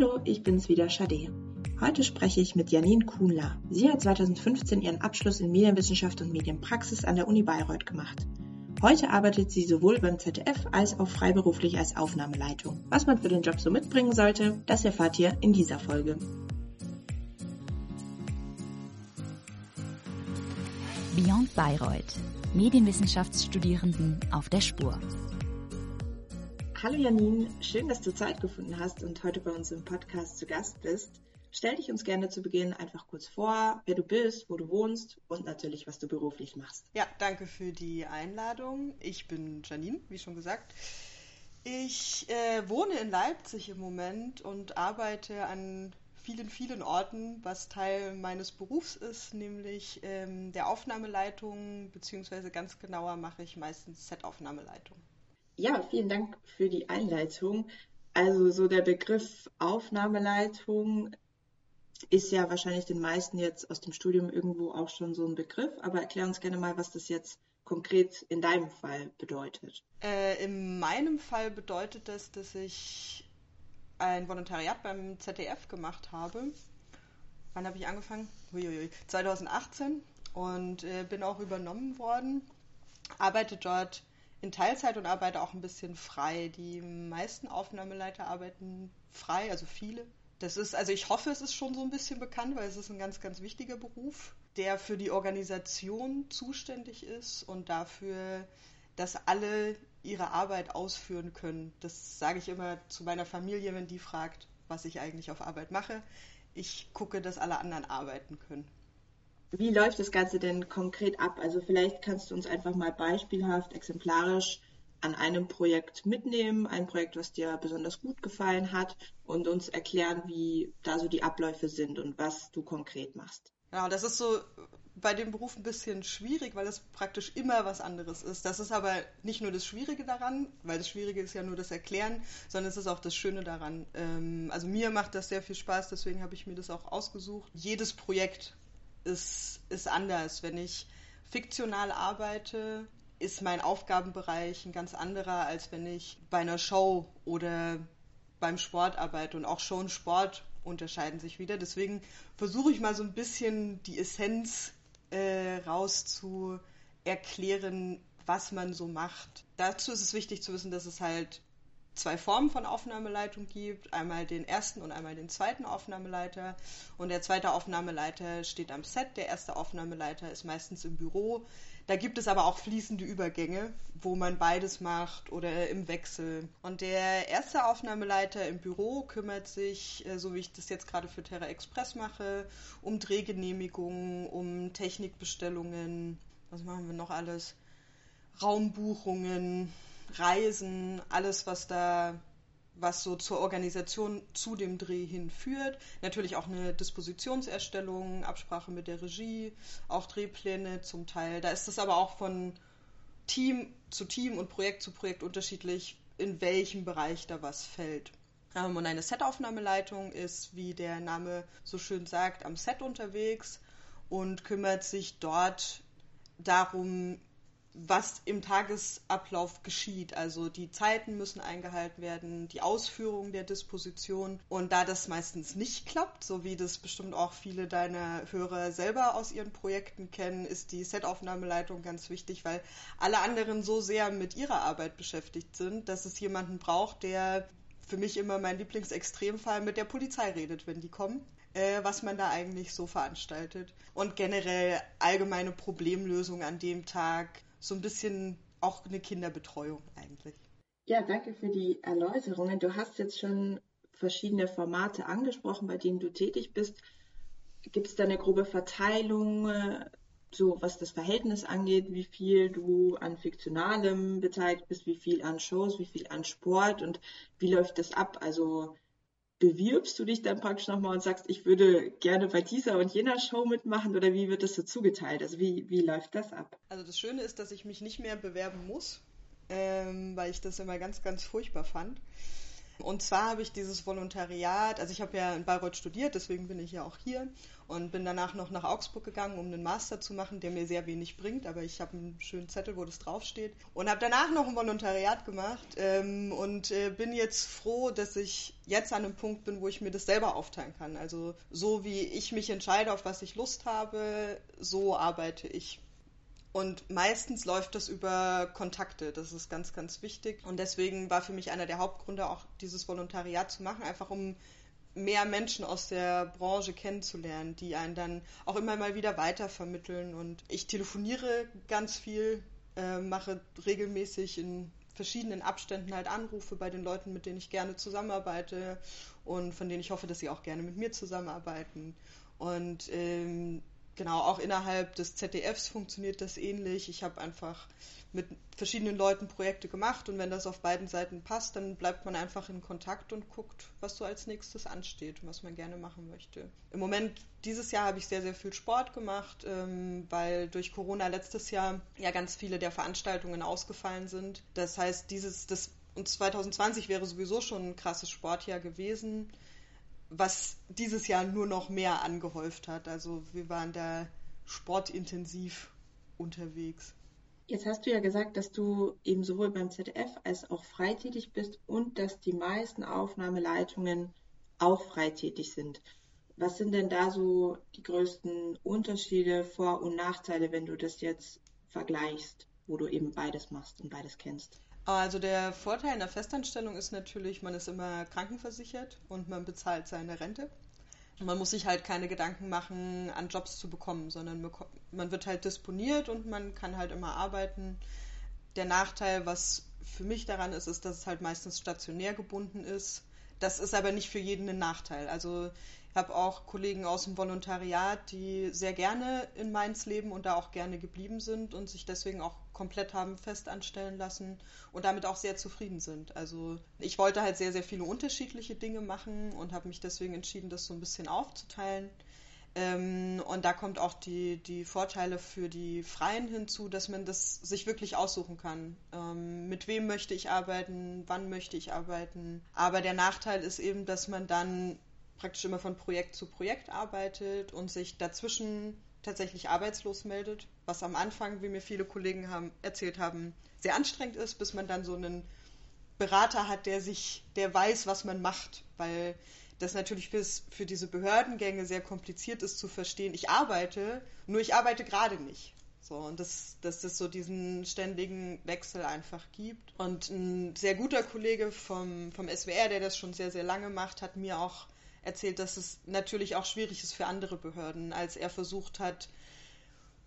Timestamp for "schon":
40.18-40.34, 64.88-65.12, 91.54-91.74, 253.18-253.60, 357.40-357.68, 462.96-463.12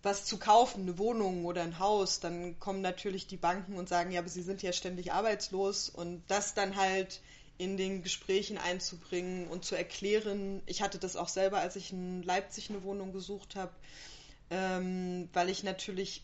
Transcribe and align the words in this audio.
was 0.02 0.24
zu 0.24 0.38
kaufen, 0.38 0.82
eine 0.82 0.98
Wohnung 0.98 1.44
oder 1.44 1.62
ein 1.62 1.78
Haus, 1.78 2.20
dann 2.20 2.58
kommen 2.60 2.82
natürlich 2.82 3.26
die 3.26 3.38
Banken 3.38 3.76
und 3.76 3.88
sagen, 3.88 4.10
ja, 4.10 4.20
aber 4.20 4.28
sie 4.28 4.42
sind 4.42 4.62
ja 4.62 4.72
ständig 4.72 5.12
arbeitslos 5.12 5.88
und 5.88 6.22
das 6.28 6.54
dann 6.54 6.76
halt 6.76 7.20
in 7.58 7.76
den 7.76 8.02
Gesprächen 8.02 8.58
einzubringen 8.58 9.46
und 9.46 9.64
zu 9.64 9.76
erklären. 9.76 10.62
Ich 10.66 10.82
hatte 10.82 10.98
das 10.98 11.16
auch 11.16 11.28
selber, 11.28 11.58
als 11.58 11.76
ich 11.76 11.92
in 11.92 12.22
Leipzig 12.22 12.70
eine 12.70 12.82
Wohnung 12.82 13.12
gesucht 13.12 13.56
habe, 13.56 13.72
ähm, 14.50 15.28
weil 15.32 15.48
ich 15.48 15.62
natürlich 15.62 16.22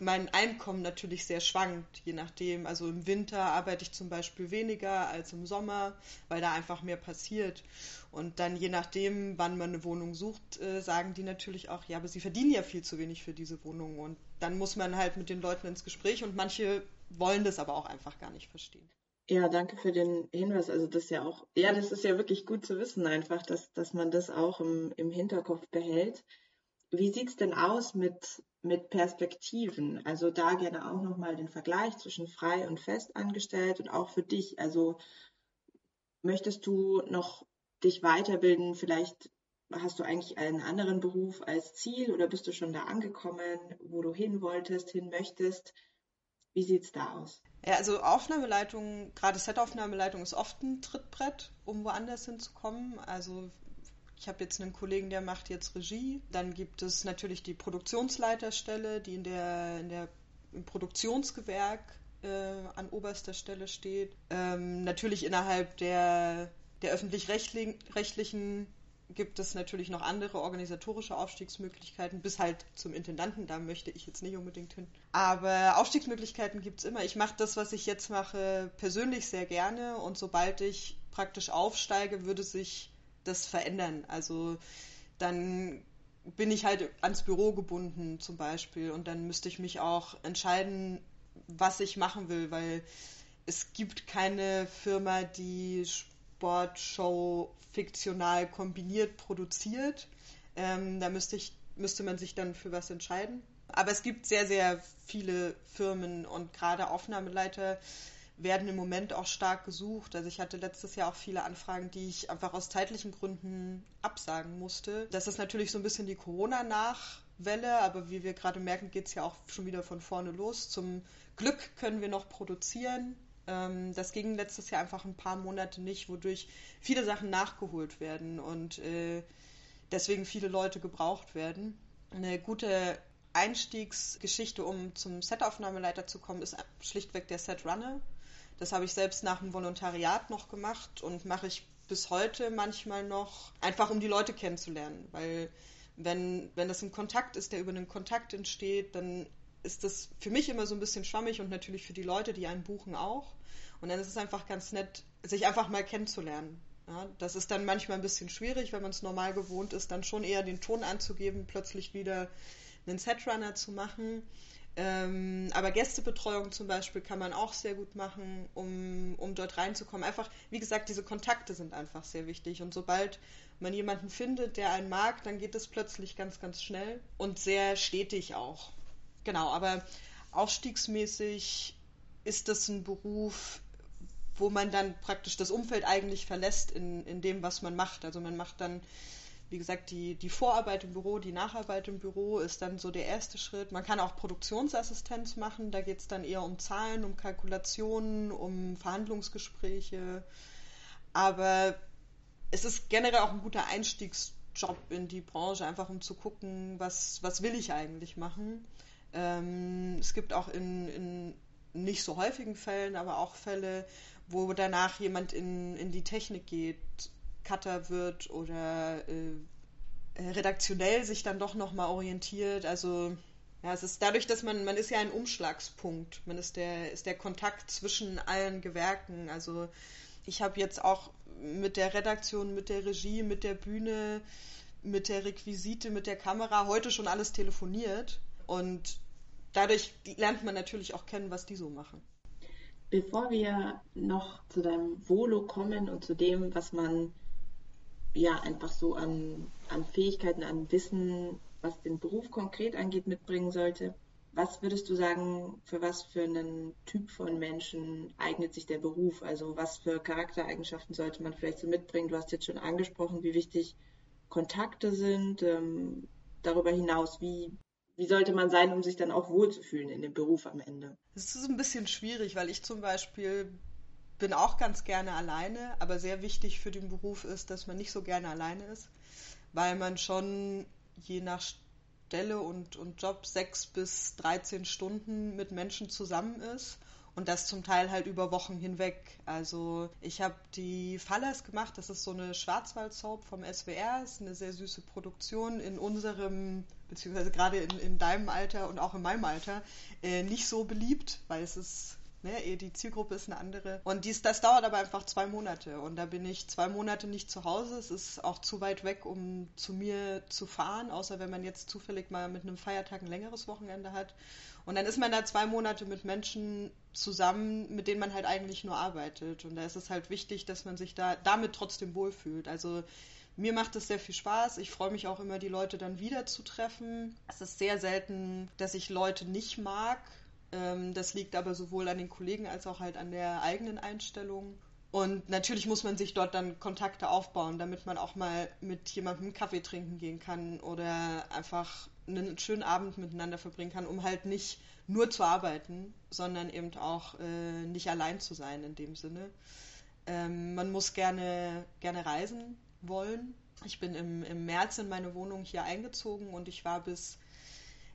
mein 0.00 0.28
Einkommen 0.30 0.82
natürlich 0.82 1.24
sehr 1.24 1.40
schwankt, 1.40 2.02
je 2.04 2.12
nachdem. 2.12 2.66
Also 2.66 2.88
im 2.88 3.06
Winter 3.06 3.42
arbeite 3.42 3.84
ich 3.84 3.92
zum 3.92 4.08
Beispiel 4.08 4.50
weniger 4.50 5.08
als 5.08 5.32
im 5.32 5.46
Sommer, 5.46 5.94
weil 6.28 6.40
da 6.40 6.52
einfach 6.52 6.82
mehr 6.82 6.96
passiert. 6.96 7.62
Und 8.10 8.38
dann 8.38 8.56
je 8.56 8.68
nachdem, 8.68 9.38
wann 9.38 9.56
man 9.56 9.70
eine 9.70 9.84
Wohnung 9.84 10.14
sucht, 10.14 10.60
äh, 10.60 10.80
sagen 10.80 11.14
die 11.14 11.22
natürlich 11.22 11.68
auch, 11.68 11.84
ja, 11.84 11.98
aber 11.98 12.08
sie 12.08 12.20
verdienen 12.20 12.52
ja 12.52 12.62
viel 12.62 12.82
zu 12.82 12.98
wenig 12.98 13.22
für 13.22 13.32
diese 13.32 13.62
Wohnung. 13.64 13.98
Und 13.98 14.16
dann 14.40 14.58
muss 14.58 14.76
man 14.76 14.96
halt 14.96 15.16
mit 15.16 15.28
den 15.28 15.40
Leuten 15.40 15.68
ins 15.68 15.84
Gespräch 15.84 16.24
und 16.24 16.36
manche 16.36 16.82
wollen 17.10 17.44
das 17.44 17.58
aber 17.58 17.74
auch 17.74 17.86
einfach 17.86 18.18
gar 18.18 18.30
nicht 18.30 18.50
verstehen. 18.50 18.88
Ja, 19.28 19.48
danke 19.48 19.76
für 19.76 19.92
den 19.92 20.28
Hinweis. 20.32 20.68
Also 20.68 20.86
das 20.86 21.04
ist 21.04 21.10
ja 21.10 21.24
auch, 21.24 21.46
ja, 21.56 21.72
das 21.72 21.92
ist 21.92 22.04
ja 22.04 22.16
wirklich 22.18 22.44
gut 22.44 22.66
zu 22.66 22.78
wissen 22.78 23.06
einfach, 23.06 23.42
dass, 23.42 23.72
dass 23.72 23.94
man 23.94 24.10
das 24.10 24.30
auch 24.30 24.60
im, 24.60 24.92
im 24.96 25.10
Hinterkopf 25.10 25.66
behält. 25.68 26.24
Wie 26.90 27.12
sieht 27.12 27.30
es 27.30 27.36
denn 27.36 27.54
aus 27.54 27.94
mit 27.94 28.42
mit 28.64 28.88
Perspektiven. 28.88 30.04
Also 30.06 30.30
da 30.30 30.54
gerne 30.54 30.90
auch 30.90 31.02
nochmal 31.02 31.36
den 31.36 31.48
Vergleich 31.48 31.96
zwischen 31.98 32.26
frei 32.26 32.66
und 32.66 32.80
fest 32.80 33.14
angestellt 33.14 33.78
und 33.78 33.90
auch 33.90 34.08
für 34.08 34.22
dich. 34.22 34.58
Also 34.58 34.96
möchtest 36.22 36.66
du 36.66 37.02
noch 37.02 37.46
dich 37.84 38.02
weiterbilden? 38.02 38.74
Vielleicht 38.74 39.30
hast 39.70 39.98
du 39.98 40.02
eigentlich 40.02 40.38
einen 40.38 40.62
anderen 40.62 41.00
Beruf 41.00 41.42
als 41.42 41.74
Ziel 41.74 42.12
oder 42.12 42.26
bist 42.26 42.46
du 42.46 42.52
schon 42.52 42.72
da 42.72 42.84
angekommen, 42.84 43.58
wo 43.80 44.00
du 44.00 44.14
hin 44.14 44.40
wolltest, 44.40 44.90
hin 44.90 45.10
möchtest? 45.10 45.74
Wie 46.54 46.62
sieht 46.62 46.84
es 46.84 46.92
da 46.92 47.18
aus? 47.18 47.42
Ja, 47.66 47.76
also 47.76 48.02
Aufnahmeleitung, 48.02 49.12
gerade 49.14 49.38
Set-Aufnahmeleitung 49.38 50.22
ist 50.22 50.34
oft 50.34 50.62
ein 50.62 50.82
Trittbrett, 50.82 51.50
um 51.64 51.84
woanders 51.84 52.26
hinzukommen. 52.26 52.98
Also 53.06 53.50
ich 54.18 54.28
habe 54.28 54.44
jetzt 54.44 54.60
einen 54.60 54.72
Kollegen, 54.72 55.08
der 55.08 55.22
macht 55.22 55.48
jetzt 55.48 55.74
Regie. 55.74 56.20
Dann 56.30 56.52
gibt 56.52 56.82
es 56.82 57.04
natürlich 57.04 57.42
die 57.42 57.54
Produktionsleiterstelle, 57.54 59.00
die 59.00 59.14
in 59.14 59.24
der, 59.24 59.80
in 59.80 59.88
der 59.88 60.08
im 60.52 60.64
Produktionsgewerk 60.64 61.80
äh, 62.22 62.28
an 62.76 62.88
oberster 62.90 63.34
Stelle 63.34 63.66
steht. 63.66 64.14
Ähm, 64.30 64.84
natürlich 64.84 65.24
innerhalb 65.24 65.76
der, 65.78 66.50
der 66.82 66.92
öffentlich-rechtlichen 66.92 68.66
gibt 69.14 69.38
es 69.38 69.54
natürlich 69.54 69.90
noch 69.90 70.02
andere 70.02 70.40
organisatorische 70.40 71.16
Aufstiegsmöglichkeiten, 71.16 72.20
bis 72.20 72.38
halt 72.38 72.64
zum 72.74 72.92
Intendanten, 72.92 73.46
da 73.46 73.58
möchte 73.58 73.90
ich 73.90 74.06
jetzt 74.06 74.22
nicht 74.22 74.36
unbedingt 74.36 74.72
hin. 74.72 74.86
Aber 75.12 75.78
Aufstiegsmöglichkeiten 75.78 76.60
gibt 76.60 76.80
es 76.80 76.84
immer. 76.84 77.04
Ich 77.04 77.16
mache 77.16 77.34
das, 77.36 77.56
was 77.56 77.72
ich 77.72 77.86
jetzt 77.86 78.10
mache, 78.10 78.70
persönlich 78.76 79.26
sehr 79.26 79.46
gerne 79.46 79.96
und 79.96 80.18
sobald 80.18 80.60
ich 80.60 80.98
praktisch 81.10 81.50
aufsteige, 81.50 82.24
würde 82.24 82.42
sich 82.42 82.90
das 83.24 83.46
verändern. 83.46 84.04
Also 84.08 84.56
dann 85.18 85.82
bin 86.36 86.50
ich 86.50 86.64
halt 86.64 86.90
ans 87.02 87.22
Büro 87.22 87.52
gebunden 87.52 88.18
zum 88.20 88.36
Beispiel 88.36 88.90
und 88.90 89.06
dann 89.06 89.26
müsste 89.26 89.48
ich 89.48 89.58
mich 89.58 89.80
auch 89.80 90.16
entscheiden, 90.22 91.00
was 91.48 91.80
ich 91.80 91.96
machen 91.96 92.28
will, 92.28 92.50
weil 92.50 92.82
es 93.46 93.72
gibt 93.72 94.06
keine 94.06 94.66
Firma, 94.66 95.22
die 95.22 95.84
Sportshow 96.44 97.50
fiktional 97.72 98.46
kombiniert 98.50 99.16
produziert. 99.16 100.06
Ähm, 100.56 101.00
da 101.00 101.08
müsste, 101.08 101.36
ich, 101.36 101.56
müsste 101.76 102.02
man 102.02 102.18
sich 102.18 102.34
dann 102.34 102.54
für 102.54 102.70
was 102.70 102.90
entscheiden. 102.90 103.42
Aber 103.68 103.90
es 103.90 104.02
gibt 104.02 104.26
sehr, 104.26 104.46
sehr 104.46 104.78
viele 105.06 105.56
Firmen 105.72 106.26
und 106.26 106.52
gerade 106.52 106.90
Aufnahmeleiter 106.90 107.78
werden 108.36 108.68
im 108.68 108.76
Moment 108.76 109.14
auch 109.14 109.26
stark 109.26 109.64
gesucht. 109.64 110.14
Also 110.14 110.28
ich 110.28 110.38
hatte 110.38 110.58
letztes 110.58 110.96
Jahr 110.96 111.08
auch 111.08 111.14
viele 111.14 111.44
Anfragen, 111.44 111.90
die 111.90 112.08
ich 112.08 112.28
einfach 112.28 112.52
aus 112.52 112.68
zeitlichen 112.68 113.12
Gründen 113.12 113.82
absagen 114.02 114.58
musste. 114.58 115.08
Das 115.12 115.26
ist 115.26 115.38
natürlich 115.38 115.70
so 115.70 115.78
ein 115.78 115.82
bisschen 115.82 116.06
die 116.06 116.14
Corona-Nachwelle, 116.14 117.80
aber 117.80 118.10
wie 118.10 118.22
wir 118.22 118.34
gerade 118.34 118.60
merken, 118.60 118.90
geht 118.90 119.06
es 119.06 119.14
ja 119.14 119.22
auch 119.22 119.36
schon 119.46 119.64
wieder 119.64 119.82
von 119.82 120.02
vorne 120.02 120.30
los. 120.30 120.68
Zum 120.68 121.00
Glück 121.36 121.74
können 121.76 122.02
wir 122.02 122.08
noch 122.08 122.28
produzieren. 122.28 123.16
Ähm, 123.46 123.94
das 123.94 124.12
ging 124.12 124.36
letztes 124.36 124.70
Jahr 124.70 124.80
einfach 124.80 125.04
ein 125.04 125.14
paar 125.14 125.36
Monate 125.36 125.80
nicht, 125.80 126.08
wodurch 126.08 126.48
viele 126.80 127.04
Sachen 127.04 127.30
nachgeholt 127.30 128.00
werden 128.00 128.40
und 128.40 128.78
äh, 128.78 129.22
deswegen 129.92 130.24
viele 130.24 130.48
Leute 130.48 130.80
gebraucht 130.80 131.34
werden. 131.34 131.78
Eine 132.10 132.38
gute 132.38 132.98
Einstiegsgeschichte, 133.32 134.64
um 134.64 134.94
zum 134.94 135.20
Setaufnahmeleiter 135.20 136.06
zu 136.06 136.18
kommen, 136.18 136.42
ist 136.42 136.56
schlichtweg 136.80 137.28
der 137.28 137.38
Setrunner. 137.38 138.00
Das 138.58 138.72
habe 138.72 138.84
ich 138.84 138.94
selbst 138.94 139.24
nach 139.24 139.40
dem 139.40 139.52
Volontariat 139.52 140.30
noch 140.30 140.48
gemacht 140.48 141.02
und 141.02 141.24
mache 141.24 141.48
ich 141.48 141.66
bis 141.88 142.10
heute 142.10 142.50
manchmal 142.50 143.04
noch, 143.04 143.52
einfach 143.60 143.90
um 143.90 144.00
die 144.00 144.06
Leute 144.06 144.32
kennenzulernen. 144.32 145.08
Weil 145.10 145.50
wenn, 145.96 146.50
wenn 146.54 146.68
das 146.68 146.82
ein 146.82 146.92
Kontakt 146.92 147.36
ist, 147.36 147.52
der 147.52 147.60
über 147.60 147.70
einen 147.70 147.88
Kontakt 147.88 148.32
entsteht, 148.32 148.94
dann 148.94 149.26
ist 149.64 149.82
das 149.82 150.10
für 150.20 150.30
mich 150.30 150.48
immer 150.48 150.66
so 150.66 150.74
ein 150.74 150.80
bisschen 150.80 151.04
schwammig 151.04 151.40
und 151.40 151.50
natürlich 151.50 151.86
für 151.86 151.92
die 151.92 152.02
Leute, 152.02 152.32
die 152.32 152.46
einen 152.46 152.62
buchen 152.62 152.94
auch. 152.94 153.32
Und 153.80 153.88
dann 153.88 153.98
ist 153.98 154.08
es 154.08 154.16
einfach 154.16 154.46
ganz 154.46 154.72
nett, 154.72 155.02
sich 155.24 155.46
einfach 155.46 155.68
mal 155.68 155.84
kennenzulernen. 155.84 156.60
Ja, 156.86 157.08
das 157.18 157.34
ist 157.34 157.50
dann 157.50 157.64
manchmal 157.64 157.98
ein 157.98 158.02
bisschen 158.02 158.28
schwierig, 158.28 158.72
wenn 158.72 158.82
man 158.82 158.90
es 158.90 159.02
normal 159.02 159.32
gewohnt 159.32 159.72
ist, 159.72 159.90
dann 159.90 160.04
schon 160.04 160.22
eher 160.22 160.42
den 160.42 160.60
Ton 160.60 160.84
anzugeben, 160.84 161.46
plötzlich 161.46 161.94
wieder 161.94 162.28
einen 162.86 162.98
Setrunner 162.98 163.54
zu 163.54 163.72
machen. 163.72 164.22
Ähm, 164.76 165.50
aber 165.54 165.70
Gästebetreuung 165.70 166.50
zum 166.52 166.66
Beispiel 166.66 167.00
kann 167.00 167.18
man 167.18 167.32
auch 167.32 167.52
sehr 167.52 167.74
gut 167.74 167.94
machen, 167.94 168.48
um, 168.54 169.14
um 169.16 169.34
dort 169.34 169.56
reinzukommen. 169.56 170.04
Einfach, 170.04 170.28
wie 170.50 170.58
gesagt, 170.58 170.88
diese 170.88 171.02
Kontakte 171.02 171.54
sind 171.54 171.72
einfach 171.72 172.04
sehr 172.04 172.26
wichtig. 172.26 172.60
Und 172.60 172.74
sobald 172.74 173.18
man 173.60 173.72
jemanden 173.72 174.10
findet, 174.10 174.56
der 174.56 174.72
einen 174.72 174.88
mag, 174.88 175.22
dann 175.22 175.38
geht 175.38 175.54
es 175.54 175.68
plötzlich 175.68 176.16
ganz, 176.16 176.40
ganz 176.40 176.62
schnell 176.62 177.00
und 177.16 177.38
sehr 177.38 177.76
stetig 177.76 178.34
auch. 178.34 178.72
Genau, 179.24 179.48
aber 179.50 179.82
aufstiegsmäßig 180.32 181.74
ist 182.24 182.48
das 182.48 182.68
ein 182.68 182.84
Beruf, 182.84 183.60
wo 184.36 184.50
man 184.50 184.70
dann 184.70 184.94
praktisch 185.00 185.36
das 185.36 185.50
Umfeld 185.50 185.84
eigentlich 185.84 186.26
verlässt 186.26 186.70
in, 186.70 187.06
in 187.06 187.20
dem, 187.20 187.42
was 187.42 187.62
man 187.62 187.76
macht. 187.76 188.04
Also 188.04 188.20
man 188.20 188.36
macht 188.36 188.60
dann, 188.60 188.80
wie 189.50 189.58
gesagt, 189.58 189.90
die, 189.90 190.16
die 190.16 190.30
Vorarbeit 190.30 190.84
im 190.84 190.92
Büro, 190.92 191.18
die 191.18 191.32
Nacharbeit 191.32 191.86
im 191.88 192.00
Büro 192.00 192.40
ist 192.40 192.62
dann 192.62 192.78
so 192.78 192.90
der 192.90 193.06
erste 193.06 193.38
Schritt. 193.38 193.70
Man 193.72 193.84
kann 193.84 194.00
auch 194.00 194.16
Produktionsassistenz 194.16 195.36
machen, 195.36 195.70
da 195.70 195.82
geht 195.82 195.98
es 195.98 196.08
dann 196.08 196.24
eher 196.24 196.42
um 196.42 196.58
Zahlen, 196.58 197.04
um 197.04 197.16
Kalkulationen, 197.16 198.32
um 198.32 198.76
Verhandlungsgespräche. 198.76 200.24
Aber 201.12 201.76
es 202.50 202.64
ist 202.64 202.88
generell 202.88 203.20
auch 203.20 203.32
ein 203.32 203.42
guter 203.42 203.66
Einstiegsjob 203.68 204.78
in 204.90 205.06
die 205.06 205.20
Branche, 205.20 205.66
einfach 205.66 205.88
um 205.88 206.00
zu 206.00 206.14
gucken, 206.14 206.74
was, 206.78 207.22
was 207.22 207.42
will 207.42 207.54
ich 207.54 207.72
eigentlich 207.72 208.16
machen. 208.16 208.66
Ähm, 209.14 209.96
es 210.00 210.12
gibt 210.12 210.32
auch 210.32 210.48
in, 210.48 210.88
in 210.88 211.34
nicht 211.72 212.02
so 212.02 212.16
häufigen 212.16 212.56
Fällen, 212.56 212.96
aber 212.96 213.18
auch 213.18 213.34
Fälle, 213.34 213.86
wo 214.28 214.52
danach 214.52 215.00
jemand 215.00 215.32
in, 215.32 215.76
in 215.76 215.92
die 215.92 216.04
Technik 216.04 216.46
geht, 216.46 216.78
Cutter 217.42 217.90
wird 217.90 218.30
oder 218.30 219.06
äh, 219.08 220.28
redaktionell 220.30 221.04
sich 221.04 221.22
dann 221.22 221.38
doch 221.38 221.54
nochmal 221.54 221.88
orientiert. 221.88 222.64
Also 222.64 223.16
ja, 223.62 223.72
es 223.72 223.82
ist 223.82 224.02
dadurch, 224.02 224.26
dass 224.26 224.42
man, 224.42 224.64
man 224.64 224.76
ist 224.76 224.90
ja 224.90 224.98
ein 224.98 225.10
Umschlagspunkt. 225.10 226.20
Man 226.26 226.38
ist 226.38 226.56
der, 226.56 226.92
ist 226.92 227.06
der 227.06 227.16
Kontakt 227.16 227.70
zwischen 227.70 228.18
allen 228.18 228.60
Gewerken. 228.60 229.28
Also 229.30 229.68
ich 230.26 230.42
habe 230.42 230.60
jetzt 230.60 230.84
auch 230.84 231.10
mit 231.40 231.76
der 231.76 231.94
Redaktion, 231.94 232.54
mit 232.54 232.68
der 232.68 232.84
Regie, 232.84 233.22
mit 233.22 233.44
der 233.44 233.54
Bühne, 233.54 234.20
mit 234.82 235.08
der 235.08 235.24
Requisite, 235.24 235.90
mit 235.90 236.06
der 236.06 236.16
Kamera 236.16 236.66
heute 236.66 236.90
schon 236.90 237.08
alles 237.08 237.32
telefoniert. 237.32 238.20
Und 238.46 238.98
dadurch 239.54 239.94
lernt 240.16 240.44
man 240.44 240.54
natürlich 240.54 240.94
auch 240.94 241.06
kennen, 241.06 241.30
was 241.30 241.46
die 241.46 241.56
so 241.56 241.70
machen. 241.70 242.02
Bevor 242.90 243.30
wir 243.30 243.80
noch 243.94 244.46
zu 244.48 244.60
deinem 244.60 245.08
Volo 245.08 245.46
kommen 245.46 245.88
und 245.88 246.04
zu 246.04 246.14
dem, 246.14 246.54
was 246.54 246.72
man 246.72 247.12
ja 248.12 248.40
einfach 248.40 248.70
so 248.70 248.94
an, 248.94 249.50
an 249.68 249.84
Fähigkeiten, 249.84 250.44
an 250.44 250.70
Wissen, 250.70 251.40
was 251.62 251.80
den 251.82 251.98
Beruf 251.98 252.30
konkret 252.30 252.76
angeht, 252.76 253.06
mitbringen 253.06 253.50
sollte, 253.50 253.94
was 254.32 254.62
würdest 254.62 254.88
du 254.88 254.96
sagen, 254.96 255.60
für 255.64 255.80
was 255.80 256.02
für 256.02 256.24
einen 256.24 256.74
Typ 256.86 257.10
von 257.10 257.38
Menschen 257.38 258.12
eignet 258.18 258.52
sich 258.52 258.66
der 258.66 258.78
Beruf? 258.78 259.22
Also 259.22 259.56
was 259.56 259.78
für 259.78 260.00
Charaktereigenschaften 260.00 260.94
sollte 260.94 261.22
man 261.22 261.32
vielleicht 261.32 261.60
so 261.60 261.68
mitbringen? 261.68 262.08
Du 262.08 262.16
hast 262.16 262.32
jetzt 262.32 262.46
schon 262.46 262.58
angesprochen, 262.58 263.22
wie 263.22 263.34
wichtig 263.34 263.76
Kontakte 264.28 264.90
sind. 264.90 265.42
Ähm, 265.42 266.08
darüber 266.42 266.70
hinaus, 266.70 267.20
wie 267.20 267.52
wie 267.96 268.06
sollte 268.06 268.32
man 268.32 268.50
sein, 268.50 268.72
um 268.72 268.82
sich 268.82 268.96
dann 268.96 269.10
auch 269.10 269.30
wohlzufühlen 269.30 269.88
in 269.88 270.02
dem 270.02 270.14
Beruf 270.14 270.46
am 270.46 270.60
Ende? 270.60 270.96
Es 271.14 271.34
ist 271.34 271.48
ein 271.48 271.56
bisschen 271.56 271.86
schwierig, 271.86 272.34
weil 272.34 272.50
ich 272.50 272.62
zum 272.62 272.80
Beispiel 272.80 273.52
bin 274.18 274.32
auch 274.32 274.56
ganz 274.56 274.84
gerne 274.84 275.12
alleine, 275.12 275.74
aber 275.80 275.98
sehr 275.98 276.22
wichtig 276.22 276.60
für 276.60 276.70
den 276.70 276.88
Beruf 276.88 277.24
ist, 277.24 277.50
dass 277.50 277.66
man 277.66 277.76
nicht 277.76 277.92
so 277.92 278.02
gerne 278.02 278.28
alleine 278.28 278.64
ist, 278.66 278.88
weil 279.52 279.76
man 279.76 279.98
schon 279.98 280.66
je 280.96 281.20
nach 281.20 281.42
Stelle 282.06 282.40
und, 282.40 282.76
und 282.76 283.00
Job 283.02 283.26
sechs 283.26 283.66
bis 283.66 284.16
13 284.16 284.64
Stunden 284.64 285.36
mit 285.36 285.50
Menschen 285.50 285.90
zusammen 285.90 286.40
ist 286.40 286.78
und 287.16 287.28
das 287.28 287.46
zum 287.46 287.62
Teil 287.62 287.90
halt 287.90 288.06
über 288.06 288.30
Wochen 288.30 288.58
hinweg. 288.58 288.96
Also 289.26 289.88
ich 290.00 290.20
habe 290.20 290.34
die 290.54 290.98
Fallers 290.98 291.44
gemacht, 291.44 291.78
das 291.78 291.90
ist 291.90 292.02
so 292.02 292.10
eine 292.10 292.34
Schwarzwald-Soap 292.34 293.24
vom 293.24 293.44
SWR, 293.44 294.02
ist 294.02 294.20
eine 294.20 294.34
sehr 294.34 294.52
süße 294.52 294.80
Produktion 294.80 295.60
in 295.60 295.78
unserem, 295.78 296.64
beziehungsweise 296.88 297.30
gerade 297.30 297.58
in, 297.58 297.78
in 297.78 297.98
deinem 297.98 298.28
Alter 298.28 298.68
und 298.68 298.78
auch 298.78 298.94
in 298.94 299.02
meinem 299.02 299.24
Alter, 299.24 299.62
äh, 300.02 300.22
nicht 300.22 300.48
so 300.48 300.64
beliebt, 300.64 301.20
weil 301.28 301.42
es 301.42 301.56
ist 301.56 301.96
Ne, 302.24 302.56
die 302.56 302.72
Zielgruppe 302.72 303.16
ist 303.16 303.28
eine 303.28 303.38
andere. 303.38 303.82
Und 303.84 304.06
dies, 304.06 304.22
das 304.22 304.40
dauert 304.40 304.64
aber 304.64 304.78
einfach 304.78 305.04
zwei 305.04 305.26
Monate. 305.26 305.78
Und 305.78 305.96
da 305.96 306.06
bin 306.06 306.24
ich 306.24 306.48
zwei 306.48 306.68
Monate 306.68 307.06
nicht 307.06 307.30
zu 307.30 307.44
Hause. 307.44 307.78
Es 307.78 307.90
ist 307.90 308.24
auch 308.24 308.38
zu 308.38 308.62
weit 308.62 308.82
weg, 308.82 309.04
um 309.04 309.46
zu 309.56 309.74
mir 309.74 310.22
zu 310.30 310.46
fahren, 310.46 310.90
außer 310.90 311.18
wenn 311.18 311.28
man 311.28 311.44
jetzt 311.44 311.68
zufällig 311.68 312.10
mal 312.10 312.30
mit 312.30 312.44
einem 312.44 312.56
Feiertag 312.56 313.02
ein 313.02 313.08
längeres 313.08 313.46
Wochenende 313.46 313.92
hat. 313.92 314.14
Und 314.64 314.76
dann 314.76 314.86
ist 314.86 314.96
man 314.96 315.12
da 315.12 315.26
zwei 315.26 315.44
Monate 315.44 315.84
mit 315.84 316.06
Menschen 316.06 316.70
zusammen, 316.94 317.68
mit 317.76 317.88
denen 317.88 318.00
man 318.00 318.14
halt 318.14 318.24
eigentlich 318.24 318.64
nur 318.64 318.76
arbeitet. 318.76 319.44
Und 319.44 319.56
da 319.56 319.66
ist 319.66 319.76
es 319.76 319.90
halt 319.90 320.08
wichtig, 320.08 320.46
dass 320.46 320.64
man 320.64 320.78
sich 320.78 320.94
da 320.94 321.16
damit 321.16 321.52
trotzdem 321.52 321.94
wohlfühlt. 321.94 322.48
Also 322.48 322.84
mir 323.36 323.52
macht 323.52 323.76
es 323.76 323.88
sehr 323.88 323.98
viel 323.98 324.14
Spaß. 324.14 324.56
Ich 324.56 324.70
freue 324.70 324.90
mich 324.90 325.08
auch 325.08 325.20
immer, 325.20 325.38
die 325.38 325.48
Leute 325.48 325.76
dann 325.76 325.98
wieder 325.98 326.24
zu 326.24 326.42
treffen. 326.42 327.14
Es 327.28 327.42
ist 327.42 327.58
sehr 327.58 327.78
selten, 327.78 328.48
dass 328.56 328.72
ich 328.72 328.88
Leute 328.88 329.26
nicht 329.26 329.58
mag. 329.58 329.98
Ähm, 330.54 330.94
das 330.94 331.14
liegt 331.14 331.34
aber 331.34 331.54
sowohl 331.54 331.88
an 331.88 331.98
den 331.98 332.08
Kollegen 332.08 332.46
als 332.46 332.66
auch 332.66 332.80
halt 332.80 332.96
an 332.96 333.10
der 333.10 333.42
eigenen 333.42 333.78
Einstellung. 333.78 334.56
Und 334.92 335.28
natürlich 335.28 335.66
muss 335.66 335.82
man 335.82 335.96
sich 335.96 336.14
dort 336.14 336.34
dann 336.34 336.60
Kontakte 336.60 337.08
aufbauen, 337.08 337.58
damit 337.58 337.84
man 337.84 337.98
auch 337.98 338.14
mal 338.14 338.48
mit 338.60 338.88
jemandem 338.90 339.32
Kaffee 339.32 339.60
trinken 339.60 339.98
gehen 339.98 340.20
kann 340.20 340.60
oder 340.60 341.24
einfach 341.32 341.88
einen 342.06 342.38
schönen 342.38 342.62
Abend 342.62 342.96
miteinander 342.96 343.36
verbringen 343.36 343.72
kann, 343.72 343.86
um 343.86 344.04
halt 344.04 344.24
nicht 344.24 344.60
nur 344.86 345.10
zu 345.10 345.24
arbeiten, 345.24 345.92
sondern 346.10 346.48
eben 346.48 346.76
auch 346.76 347.18
äh, 347.18 347.66
nicht 347.66 347.90
allein 347.90 348.20
zu 348.20 348.34
sein 348.34 348.62
in 348.62 348.76
dem 348.76 348.94
Sinne. 348.94 349.30
Ähm, 350.06 350.54
man 350.54 350.70
muss 350.70 350.92
gerne, 350.92 351.64
gerne 351.80 352.06
reisen 352.06 352.56
wollen. 352.82 353.34
Ich 353.64 353.80
bin 353.80 353.94
im, 353.94 354.22
im 354.22 354.44
März 354.44 354.78
in 354.78 354.88
meine 354.88 355.14
Wohnung 355.14 355.42
hier 355.44 355.64
eingezogen 355.64 356.28
und 356.28 356.46
ich 356.46 356.64
war 356.64 356.84
bis 356.84 357.18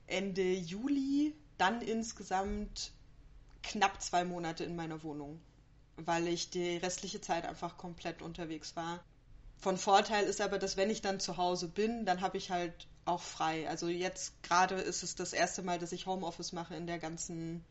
Ende 0.06 0.52
Juli 0.52 1.34
dann 1.60 1.82
insgesamt 1.82 2.92
knapp 3.62 4.00
zwei 4.02 4.24
Monate 4.24 4.64
in 4.64 4.76
meiner 4.76 5.02
Wohnung, 5.02 5.40
weil 5.96 6.28
ich 6.28 6.50
die 6.50 6.78
restliche 6.78 7.20
Zeit 7.20 7.44
einfach 7.44 7.76
komplett 7.76 8.22
unterwegs 8.22 8.76
war. 8.76 9.00
Von 9.58 9.76
Vorteil 9.76 10.24
ist 10.24 10.40
aber, 10.40 10.58
dass 10.58 10.78
wenn 10.78 10.88
ich 10.88 11.02
dann 11.02 11.20
zu 11.20 11.36
Hause 11.36 11.68
bin, 11.68 12.06
dann 12.06 12.22
habe 12.22 12.38
ich 12.38 12.50
halt 12.50 12.88
auch 13.04 13.20
frei. 13.20 13.68
Also 13.68 13.88
jetzt 13.88 14.42
gerade 14.42 14.76
ist 14.76 15.02
es 15.02 15.14
das 15.14 15.34
erste 15.34 15.62
Mal, 15.62 15.78
dass 15.78 15.92
ich 15.92 16.06
Homeoffice 16.06 16.52
mache 16.52 16.74
in 16.74 16.86
der 16.86 16.98
ganzen 16.98 17.62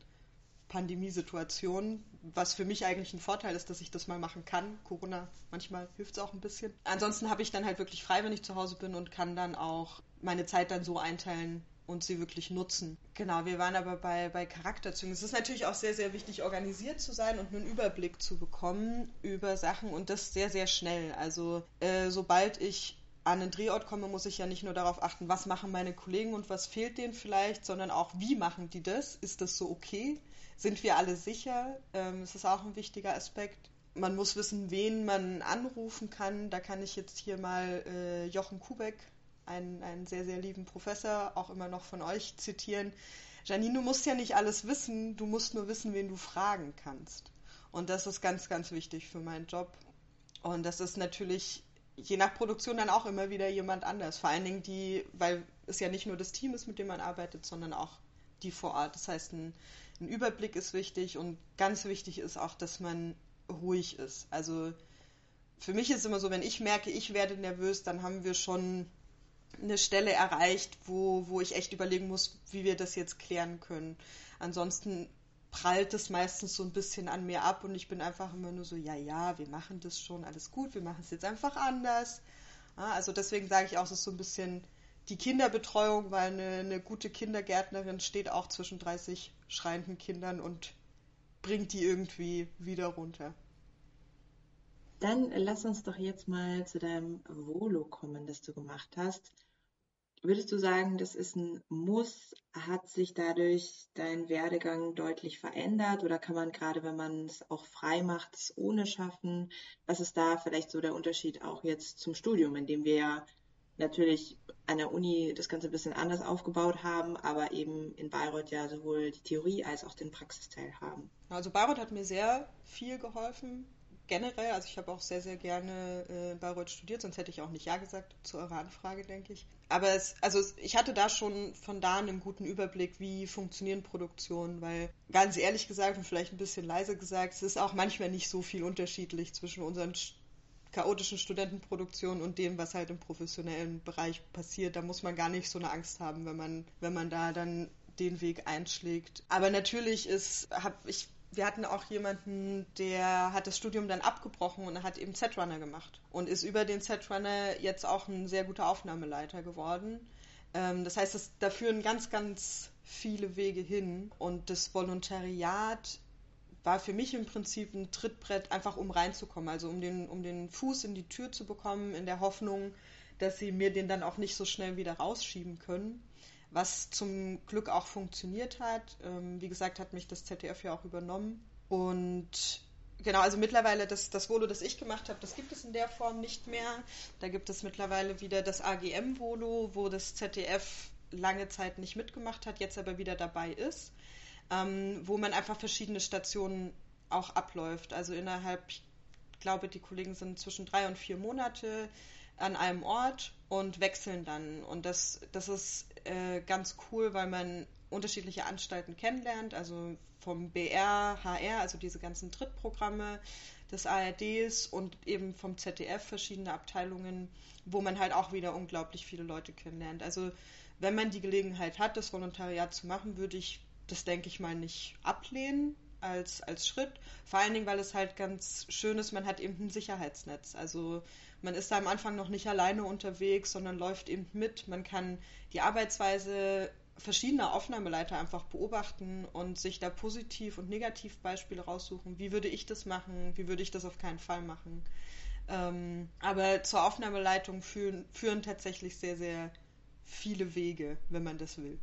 Pandemiesituation, 0.67 2.03
was 2.22 2.53
für 2.53 2.65
mich 2.65 2.86
eigentlich 2.86 3.13
ein 3.13 3.19
Vorteil 3.19 3.55
ist, 3.55 3.72
dass 3.72 3.81
ich 3.81 3.89
das 3.89 4.08
mal 4.08 4.19
machen 4.19 4.46
kann. 4.46 4.77
Corona 4.84 5.27
manchmal 5.50 5.89
hilft 5.98 6.17
es 6.17 6.19
auch 6.19 6.34
ein 6.34 6.41
bisschen. 6.41 6.74
Ansonsten 6.84 7.31
habe 7.31 7.41
ich 7.41 7.50
dann 7.50 7.65
halt 7.65 7.79
wirklich 7.79 8.03
frei, 8.03 8.24
wenn 8.24 8.34
ich 8.34 8.43
zu 8.43 8.53
Hause 8.53 8.75
bin 8.75 8.93
und 8.93 9.10
kann 9.10 9.36
dann 9.36 9.55
auch 9.55 10.03
meine 10.22 10.46
Zeit 10.46 10.69
dann 10.69 10.84
so 10.84 11.00
einteilen, 11.00 11.65
und 11.89 12.03
sie 12.03 12.19
wirklich 12.19 12.51
nutzen. 12.51 12.98
Genau, 13.15 13.46
wir 13.46 13.60
waren 13.60 13.75
aber 13.75 13.98
bei, 13.98 14.29
bei 14.29 14.46
Charakterzügen. 14.46 15.12
Es 15.12 15.24
ist 15.24 15.34
natürlich 15.34 15.65
auch 15.65 15.74
sehr, 15.74 15.93
sehr 15.93 16.13
wichtig, 16.13 16.43
organisiert 16.43 17.01
zu 17.01 17.12
sein 17.12 17.39
und 17.39 17.53
einen 17.53 17.65
Überblick 17.65 18.22
zu 18.22 18.38
bekommen 18.38 19.12
über 19.22 19.58
Sachen 19.58 19.89
und 19.89 20.10
das 20.10 20.34
sehr, 20.34 20.50
sehr 20.50 20.67
schnell. 20.67 21.12
Also 21.13 21.63
äh, 21.79 22.10
sobald 22.10 22.62
ich 22.62 22.98
an 23.24 23.41
einen 23.41 23.51
Drehort 23.51 23.88
komme, 23.88 24.08
muss 24.08 24.25
ich 24.25 24.38
ja 24.38 24.46
nicht 24.46 24.63
nur 24.63 24.74
darauf 24.74 25.03
achten, 25.03 25.27
was 25.27 25.46
machen 25.46 25.72
meine 25.72 25.93
Kollegen 25.93 26.34
und 26.34 26.50
was 26.50 26.65
fehlt 26.65 26.98
denen 26.98 27.13
vielleicht, 27.13 27.65
sondern 27.65 27.91
auch, 27.91 28.12
wie 28.15 28.36
machen 28.36 28.69
die 28.69 28.81
das? 28.81 29.15
Ist 29.15 29.41
das 29.41 29.58
so 29.58 29.69
okay? 29.69 30.19
Sind 30.58 30.84
wir 30.84 30.98
alle 30.98 31.15
sicher? 31.15 31.77
Ähm, 31.93 32.22
das 32.22 32.36
ist 32.36 32.46
auch 32.46 32.63
ein 32.63 32.75
wichtiger 32.75 33.15
Aspekt. 33.15 33.69
Man 33.96 34.15
muss 34.15 34.36
wissen, 34.36 34.72
wen 34.72 35.05
man 35.05 35.41
anrufen 35.41 36.10
kann. 36.10 36.50
Da 36.50 36.60
kann 36.60 36.81
ich 36.81 36.96
jetzt 36.96 37.17
hier 37.17 37.38
mal 37.38 37.84
äh, 37.86 38.25
Jochen 38.27 38.60
Kubeck, 38.60 38.98
einen, 39.50 39.84
einen 39.84 40.06
sehr, 40.06 40.25
sehr 40.25 40.39
lieben 40.39 40.65
Professor, 40.65 41.34
auch 41.36 41.50
immer 41.50 41.68
noch 41.68 41.84
von 41.84 42.01
euch 42.01 42.38
zitieren. 42.38 42.94
Janine, 43.46 43.74
du 43.74 43.82
musst 43.82 44.06
ja 44.06 44.13
nicht 44.13 44.36
alles 44.36 44.68
wissen, 44.68 45.18
du 45.18 45.25
musst 45.25 45.53
nur 45.53 45.68
wissen, 45.68 45.94
wen 45.94 46.08
du 46.08 46.15
fragen 46.15 46.74
kannst. 46.84 47.32
Und 47.72 47.89
das 47.89 48.08
ist 48.08 48.22
ganz, 48.22 48.50
ganz 48.50 48.72
wichtig 48.72 49.08
für 49.08 49.20
meinen 49.20 49.48
Job. 49.48 49.72
Und 50.44 50.63
das 50.63 50.79
ist 50.79 50.98
natürlich 50.98 51.63
je 51.96 52.18
nach 52.18 52.34
Produktion 52.34 52.77
dann 52.77 52.89
auch 52.89 53.06
immer 53.06 53.29
wieder 53.29 53.50
jemand 53.50 53.84
anders. 53.84 54.18
Vor 54.20 54.29
allen 54.29 54.46
Dingen 54.46 54.63
die, 54.63 55.06
weil 55.13 55.44
es 55.68 55.79
ja 55.79 55.89
nicht 55.89 56.06
nur 56.06 56.18
das 56.18 56.32
Team 56.32 56.53
ist, 56.53 56.68
mit 56.68 56.79
dem 56.79 56.88
man 56.88 57.01
arbeitet, 57.01 57.46
sondern 57.46 57.74
auch 57.74 57.98
die 58.44 58.51
vor 58.51 58.74
Ort. 58.74 58.96
Das 58.96 59.08
heißt, 59.08 59.34
ein, 59.34 59.53
ein 60.00 60.08
Überblick 60.08 60.56
ist 60.56 60.74
wichtig 60.74 61.18
und 61.18 61.38
ganz 61.58 61.86
wichtig 61.86 62.20
ist 62.20 62.38
auch, 62.38 62.56
dass 62.56 62.79
man 62.79 63.15
ruhig 63.50 64.00
ist. 64.00 64.27
Also 64.29 64.74
für 65.60 65.74
mich 65.74 65.89
ist 65.89 66.00
es 66.00 66.06
immer 66.06 66.20
so, 66.20 66.29
wenn 66.29 66.41
ich 66.41 66.62
merke, 66.62 66.89
ich 66.89 67.13
werde 67.13 67.36
nervös, 67.36 67.84
dann 67.84 68.01
haben 68.01 68.24
wir 68.24 68.34
schon 68.34 68.89
eine 69.62 69.77
Stelle 69.77 70.12
erreicht, 70.12 70.77
wo, 70.86 71.27
wo 71.27 71.41
ich 71.41 71.56
echt 71.56 71.74
überlegen 71.74 72.08
muss, 72.08 72.39
wie 72.51 72.63
wir 72.63 72.75
das 72.75 72.96
jetzt 72.96 73.20
klären 73.20 73.60
können. 73.60 73.98
Ansonsten 74.39 75.10
prallt 75.51 75.94
es 75.94 76.10
meistens 76.10 76.56
so 76.56 76.63
ein 76.63 76.72
bisschen 76.72 77.08
an 77.08 77.25
mir 77.25 77.44
ab 77.44 77.63
und 77.63 77.75
ich 77.75 77.88
bin 77.88 78.01
einfach 78.01 78.34
immer 78.34 78.51
nur 78.51 78.65
so, 78.65 78.75
ja, 78.75 78.96
ja, 78.96 79.38
wir 79.38 79.48
machen 79.48 79.79
das 79.79 80.00
schon, 80.00 80.24
alles 80.24 80.51
gut, 80.51 80.75
wir 80.75 80.82
machen 80.82 81.01
es 81.01 81.10
jetzt 81.10 81.25
einfach 81.25 81.56
anders. 81.56 82.22
Ja, 82.77 82.91
also 82.94 83.12
deswegen 83.12 83.48
sage 83.48 83.68
ich 83.68 83.77
auch, 83.77 83.86
es 83.86 83.91
ist 83.91 84.03
so 84.03 84.12
ein 84.12 84.18
bisschen 84.18 84.63
die 85.10 85.18
Kinderbetreuung, 85.18 86.12
weil 86.12 86.32
eine, 86.34 86.60
eine 86.60 86.79
gute 86.79 87.10
Kindergärtnerin 87.10 88.00
steht 88.00 88.29
auch 88.29 88.48
zwischen 88.48 88.77
30 88.77 89.34
schreienden 89.48 89.98
Kindern 89.98 90.39
und 90.39 90.74
bringt 91.41 91.74
die 91.74 91.84
irgendwie 91.84 92.48
wieder 92.60 92.88
runter. 92.88 93.34
Dann 95.00 95.32
lass 95.32 95.63
uns 95.63 95.84
doch 95.84 95.96
jetzt 95.96 96.27
mal 96.27 96.68
zu 96.68 96.77
deinem 96.77 97.24
Volo 97.29 97.86
kommen, 97.86 98.27
das 98.27 98.41
du 98.41 98.53
gemacht 98.53 98.98
hast. 98.98 99.32
Würdest 100.22 100.51
du 100.51 100.58
sagen, 100.58 100.98
das 100.98 101.15
ist 101.15 101.38
ein 101.38 101.63
Muss? 101.70 102.36
Hat 102.51 102.89
sich 102.89 103.13
dadurch 103.13 103.88
dein 103.94 104.27
Werdegang 104.27 104.96
deutlich 104.96 105.39
verändert 105.39 106.03
oder 106.03 106.20
kann 106.20 106.36
man 106.36 106.51
gerade, 106.51 106.84
wenn 106.84 106.98
man 106.98 107.27
es 107.27 107.50
auch 107.50 107.63
frei 107.63 108.01
macht, 108.01 108.36
es 108.36 108.53
ohne 108.58 108.86
schaffen? 108.86 109.50
Was 109.86 110.01
ist 110.01 110.18
da 110.18 110.36
vielleicht 110.36 110.70
so 110.70 110.82
der 110.82 110.94
Unterschied 110.94 111.41
auch 111.44 111.63
jetzt 111.63 112.00
zum 112.00 112.13
Studium, 112.13 112.58
in 112.58 112.68
dem 112.68 112.84
wir 112.84 112.96
ja 112.96 113.25
natürlich 113.77 114.38
an 114.68 114.79
der 114.79 114.91
Uni 114.91 115.34
das 115.34 115.48
Ganze 115.48 115.70
ein 115.70 115.72
bisschen 115.72 115.94
anders 115.94 116.22
aufgebaut 116.22 116.84
haben, 116.84 117.15
aber 117.15 117.53
eben 117.53 117.94
in 117.96 118.10
Bayreuth 118.10 118.51
ja 118.51 118.68
sowohl 118.68 119.12
die 119.12 119.24
Theorie 119.24 119.63
als 119.63 119.86
auch 119.86 119.94
den 119.94 120.12
Praxisteil 120.12 120.74
haben? 120.82 121.10
Also 121.29 121.51
Bayreuth 121.51 121.79
hat 121.79 121.91
mir 121.91 122.03
sehr 122.03 122.51
viel 122.65 123.00
geholfen 123.00 123.65
generell, 124.10 124.51
also 124.51 124.68
ich 124.68 124.78
habe 124.78 124.92
auch 124.92 125.00
sehr, 125.00 125.22
sehr 125.22 125.38
gerne 125.38 126.06
äh, 126.10 126.36
Bayreuth 126.36 126.70
studiert, 126.70 127.01
sonst 127.01 127.18
hätte 127.18 127.32
ich 127.32 127.42
auch 127.42 127.51
nicht 127.51 127.66
Ja 127.66 127.78
gesagt 127.78 128.13
zu 128.24 128.38
eurer 128.38 128.58
Anfrage, 128.58 129.04
denke 129.04 129.32
ich. 129.32 129.48
Aber 129.70 129.89
es, 129.89 130.16
also 130.20 130.42
ich 130.58 130.75
hatte 130.75 130.94
da 130.94 131.08
schon 131.08 131.54
von 131.54 131.80
da 131.80 131.98
einen 131.98 132.20
guten 132.20 132.44
Überblick, 132.44 133.00
wie 133.00 133.28
funktionieren 133.28 133.84
Produktionen, 133.84 134.62
weil 134.62 134.89
ganz 135.12 135.38
ehrlich 135.38 135.68
gesagt 135.68 135.98
und 135.98 136.04
vielleicht 136.04 136.34
ein 136.34 136.38
bisschen 136.38 136.66
leise 136.66 136.98
gesagt, 136.98 137.36
es 137.36 137.44
ist 137.44 137.58
auch 137.58 137.74
manchmal 137.74 138.10
nicht 138.10 138.30
so 138.30 138.42
viel 138.42 138.63
unterschiedlich 138.63 139.34
zwischen 139.34 139.63
unseren 139.63 139.94
chaotischen 140.72 141.18
Studentenproduktionen 141.18 142.22
und 142.22 142.38
dem, 142.38 142.58
was 142.58 142.74
halt 142.74 142.89
im 142.89 143.00
professionellen 143.00 143.82
Bereich 143.84 144.22
passiert. 144.34 144.75
Da 144.75 144.82
muss 144.82 145.04
man 145.04 145.16
gar 145.16 145.30
nicht 145.30 145.50
so 145.50 145.60
eine 145.60 145.72
Angst 145.72 146.00
haben, 146.00 146.25
wenn 146.25 146.36
man, 146.36 146.66
wenn 146.80 146.94
man 146.94 147.10
da 147.10 147.32
dann 147.32 147.70
den 148.00 148.22
Weg 148.22 148.48
einschlägt. 148.48 149.24
Aber 149.30 149.50
natürlich 149.50 150.08
ist, 150.08 150.50
habe 150.51 150.75
ich 150.86 151.08
wir 151.31 151.45
hatten 151.45 151.65
auch 151.65 151.83
jemanden, 151.86 152.65
der 152.77 153.33
hat 153.33 153.48
das 153.48 153.57
Studium 153.57 153.88
dann 153.88 154.01
abgebrochen 154.01 154.65
und 154.65 154.82
hat 154.82 154.97
eben 154.97 155.13
Z-Runner 155.13 155.60
gemacht 155.60 156.01
und 156.12 156.27
ist 156.27 156.43
über 156.43 156.65
den 156.65 156.82
Z-Runner 156.82 157.60
jetzt 157.60 157.86
auch 157.86 158.08
ein 158.08 158.27
sehr 158.27 158.43
guter 158.43 158.67
Aufnahmeleiter 158.67 159.43
geworden. 159.43 159.99
Ähm, 160.54 160.84
das 160.84 160.97
heißt, 160.97 161.13
das, 161.13 161.32
da 161.39 161.49
führen 161.49 161.84
ganz, 161.84 162.10
ganz 162.10 162.71
viele 162.84 163.36
Wege 163.36 163.62
hin 163.62 164.12
und 164.17 164.49
das 164.49 164.73
Volontariat 164.73 165.99
war 166.63 166.80
für 166.80 166.93
mich 166.93 167.13
im 167.13 167.25
Prinzip 167.25 167.73
ein 167.73 167.91
Trittbrett, 167.91 168.51
einfach 168.51 168.75
um 168.75 168.91
reinzukommen, 168.91 169.49
also 169.49 169.69
um 169.69 169.80
den, 169.80 170.10
um 170.10 170.23
den 170.23 170.49
Fuß 170.49 170.84
in 170.84 170.95
die 170.95 171.08
Tür 171.08 171.32
zu 171.32 171.45
bekommen, 171.45 171.93
in 171.93 172.06
der 172.06 172.19
Hoffnung, 172.19 172.73
dass 173.19 173.38
sie 173.38 173.51
mir 173.51 173.71
den 173.71 173.88
dann 173.88 174.04
auch 174.04 174.17
nicht 174.17 174.36
so 174.36 174.45
schnell 174.45 174.75
wieder 174.75 174.93
rausschieben 174.93 175.60
können 175.60 176.04
was 176.51 176.89
zum 176.89 177.45
Glück 177.45 177.69
auch 177.69 177.88
funktioniert 177.88 178.59
hat. 178.59 178.97
Ähm, 179.03 179.39
wie 179.41 179.49
gesagt, 179.49 179.79
hat 179.79 179.93
mich 179.93 180.07
das 180.07 180.25
ZDF 180.25 180.63
ja 180.63 180.73
auch 180.73 180.83
übernommen. 180.85 181.43
Und 181.67 182.62
genau, 183.03 183.21
also 183.21 183.38
mittlerweile 183.38 183.85
das, 183.85 184.09
das 184.09 184.29
Volo, 184.29 184.47
das 184.47 184.62
ich 184.62 184.77
gemacht 184.77 185.09
habe, 185.09 185.19
das 185.21 185.35
gibt 185.35 185.51
es 185.51 185.63
in 185.63 185.73
der 185.73 185.88
Form 185.88 186.19
nicht 186.19 186.47
mehr. 186.47 186.83
Da 187.19 187.27
gibt 187.27 187.49
es 187.49 187.63
mittlerweile 187.63 188.19
wieder 188.21 188.41
das 188.41 188.62
AGM-Volo, 188.62 189.71
wo 189.73 189.89
das 189.89 190.15
ZDF 190.15 190.89
lange 191.12 191.47
Zeit 191.49 191.77
nicht 191.77 191.95
mitgemacht 191.95 192.45
hat, 192.45 192.59
jetzt 192.59 192.77
aber 192.77 192.97
wieder 192.97 193.15
dabei 193.15 193.51
ist, 193.51 193.91
ähm, 194.51 195.01
wo 195.05 195.17
man 195.17 195.33
einfach 195.33 195.59
verschiedene 195.59 195.99
Stationen 195.99 196.73
auch 197.09 197.31
abläuft. 197.31 197.93
Also 197.93 198.13
innerhalb, 198.13 198.63
ich 198.69 198.83
glaube, 199.39 199.67
die 199.67 199.79
Kollegen 199.79 200.15
sind 200.15 200.39
zwischen 200.39 200.65
drei 200.65 200.88
und 200.88 200.97
vier 200.97 201.17
Monate 201.17 201.89
an 202.38 202.55
einem 202.55 202.83
Ort 202.83 203.33
und 203.49 203.79
wechseln 203.79 204.23
dann. 204.25 204.63
Und 204.63 204.85
das, 204.85 205.19
das 205.31 205.49
ist 205.49 205.85
äh, 206.05 206.41
ganz 206.41 206.77
cool, 206.91 207.13
weil 207.13 207.27
man 207.27 207.67
unterschiedliche 207.89 208.45
Anstalten 208.45 208.95
kennenlernt, 208.95 209.53
also 209.53 209.95
vom 210.19 210.51
BR, 210.51 211.17
HR, 211.23 211.59
also 211.59 211.77
diese 211.77 211.99
ganzen 211.99 212.29
Drittprogramme 212.29 213.19
des 213.71 213.85
ARDs 213.85 214.67
und 214.67 214.97
eben 215.05 215.33
vom 215.33 215.57
ZDF 215.57 216.03
verschiedene 216.03 216.53
Abteilungen, 216.53 217.29
wo 217.65 217.81
man 217.81 217.99
halt 217.99 218.13
auch 218.13 218.31
wieder 218.31 218.55
unglaublich 218.55 219.05
viele 219.05 219.23
Leute 219.23 219.51
kennenlernt. 219.51 220.03
Also 220.03 220.31
wenn 220.79 220.95
man 220.95 221.09
die 221.09 221.21
Gelegenheit 221.21 221.79
hat, 221.79 221.97
das 221.97 222.13
Volontariat 222.13 222.73
zu 222.73 222.88
machen, 222.88 223.17
würde 223.17 223.38
ich 223.38 223.59
das, 223.88 224.05
denke 224.05 224.27
ich 224.27 224.39
mal, 224.39 224.55
nicht 224.55 224.95
ablehnen 225.03 225.75
als, 226.01 226.41
als 226.41 226.67
Schritt. 226.67 226.91
Vor 227.25 227.39
allen 227.39 227.53
Dingen, 227.53 227.65
weil 227.65 227.79
es 227.79 227.93
halt 227.93 228.15
ganz 228.15 228.65
schön 228.69 228.97
ist, 228.97 229.12
man 229.12 229.25
hat 229.25 229.39
eben 229.39 229.55
ein 229.59 229.69
Sicherheitsnetz. 229.69 230.55
Also 230.55 231.03
man 231.41 231.55
ist 231.55 231.71
da 231.71 231.77
am 231.77 231.88
Anfang 231.88 232.15
noch 232.15 232.29
nicht 232.29 232.47
alleine 232.47 232.83
unterwegs, 232.83 233.51
sondern 233.51 233.77
läuft 233.77 234.09
eben 234.09 234.27
mit. 234.33 234.67
Man 234.67 234.83
kann 234.83 235.17
die 235.53 235.62
Arbeitsweise 235.62 236.69
verschiedener 236.97 237.53
Aufnahmeleiter 237.53 238.19
einfach 238.19 238.43
beobachten 238.43 239.25
und 239.25 239.57
sich 239.57 239.79
da 239.79 239.89
positiv 239.89 240.57
und 240.57 240.69
negativ 240.69 241.17
Beispiele 241.17 241.62
raussuchen. 241.62 242.19
Wie 242.19 242.31
würde 242.31 242.47
ich 242.47 242.65
das 242.65 242.85
machen? 242.85 243.33
Wie 243.35 243.47
würde 243.47 243.63
ich 243.63 243.71
das 243.71 243.85
auf 243.85 243.97
keinen 243.97 244.19
Fall 244.19 244.41
machen? 244.41 244.83
Ähm, 245.47 246.09
aber 246.19 246.63
zur 246.63 246.83
Aufnahmeleitung 246.83 247.62
führen, 247.62 248.05
führen 248.12 248.43
tatsächlich 248.43 248.97
sehr, 248.97 249.17
sehr 249.17 249.51
viele 250.03 250.55
Wege, 250.55 250.97
wenn 251.09 251.23
man 251.23 251.38
das 251.38 251.57
will. 251.57 251.79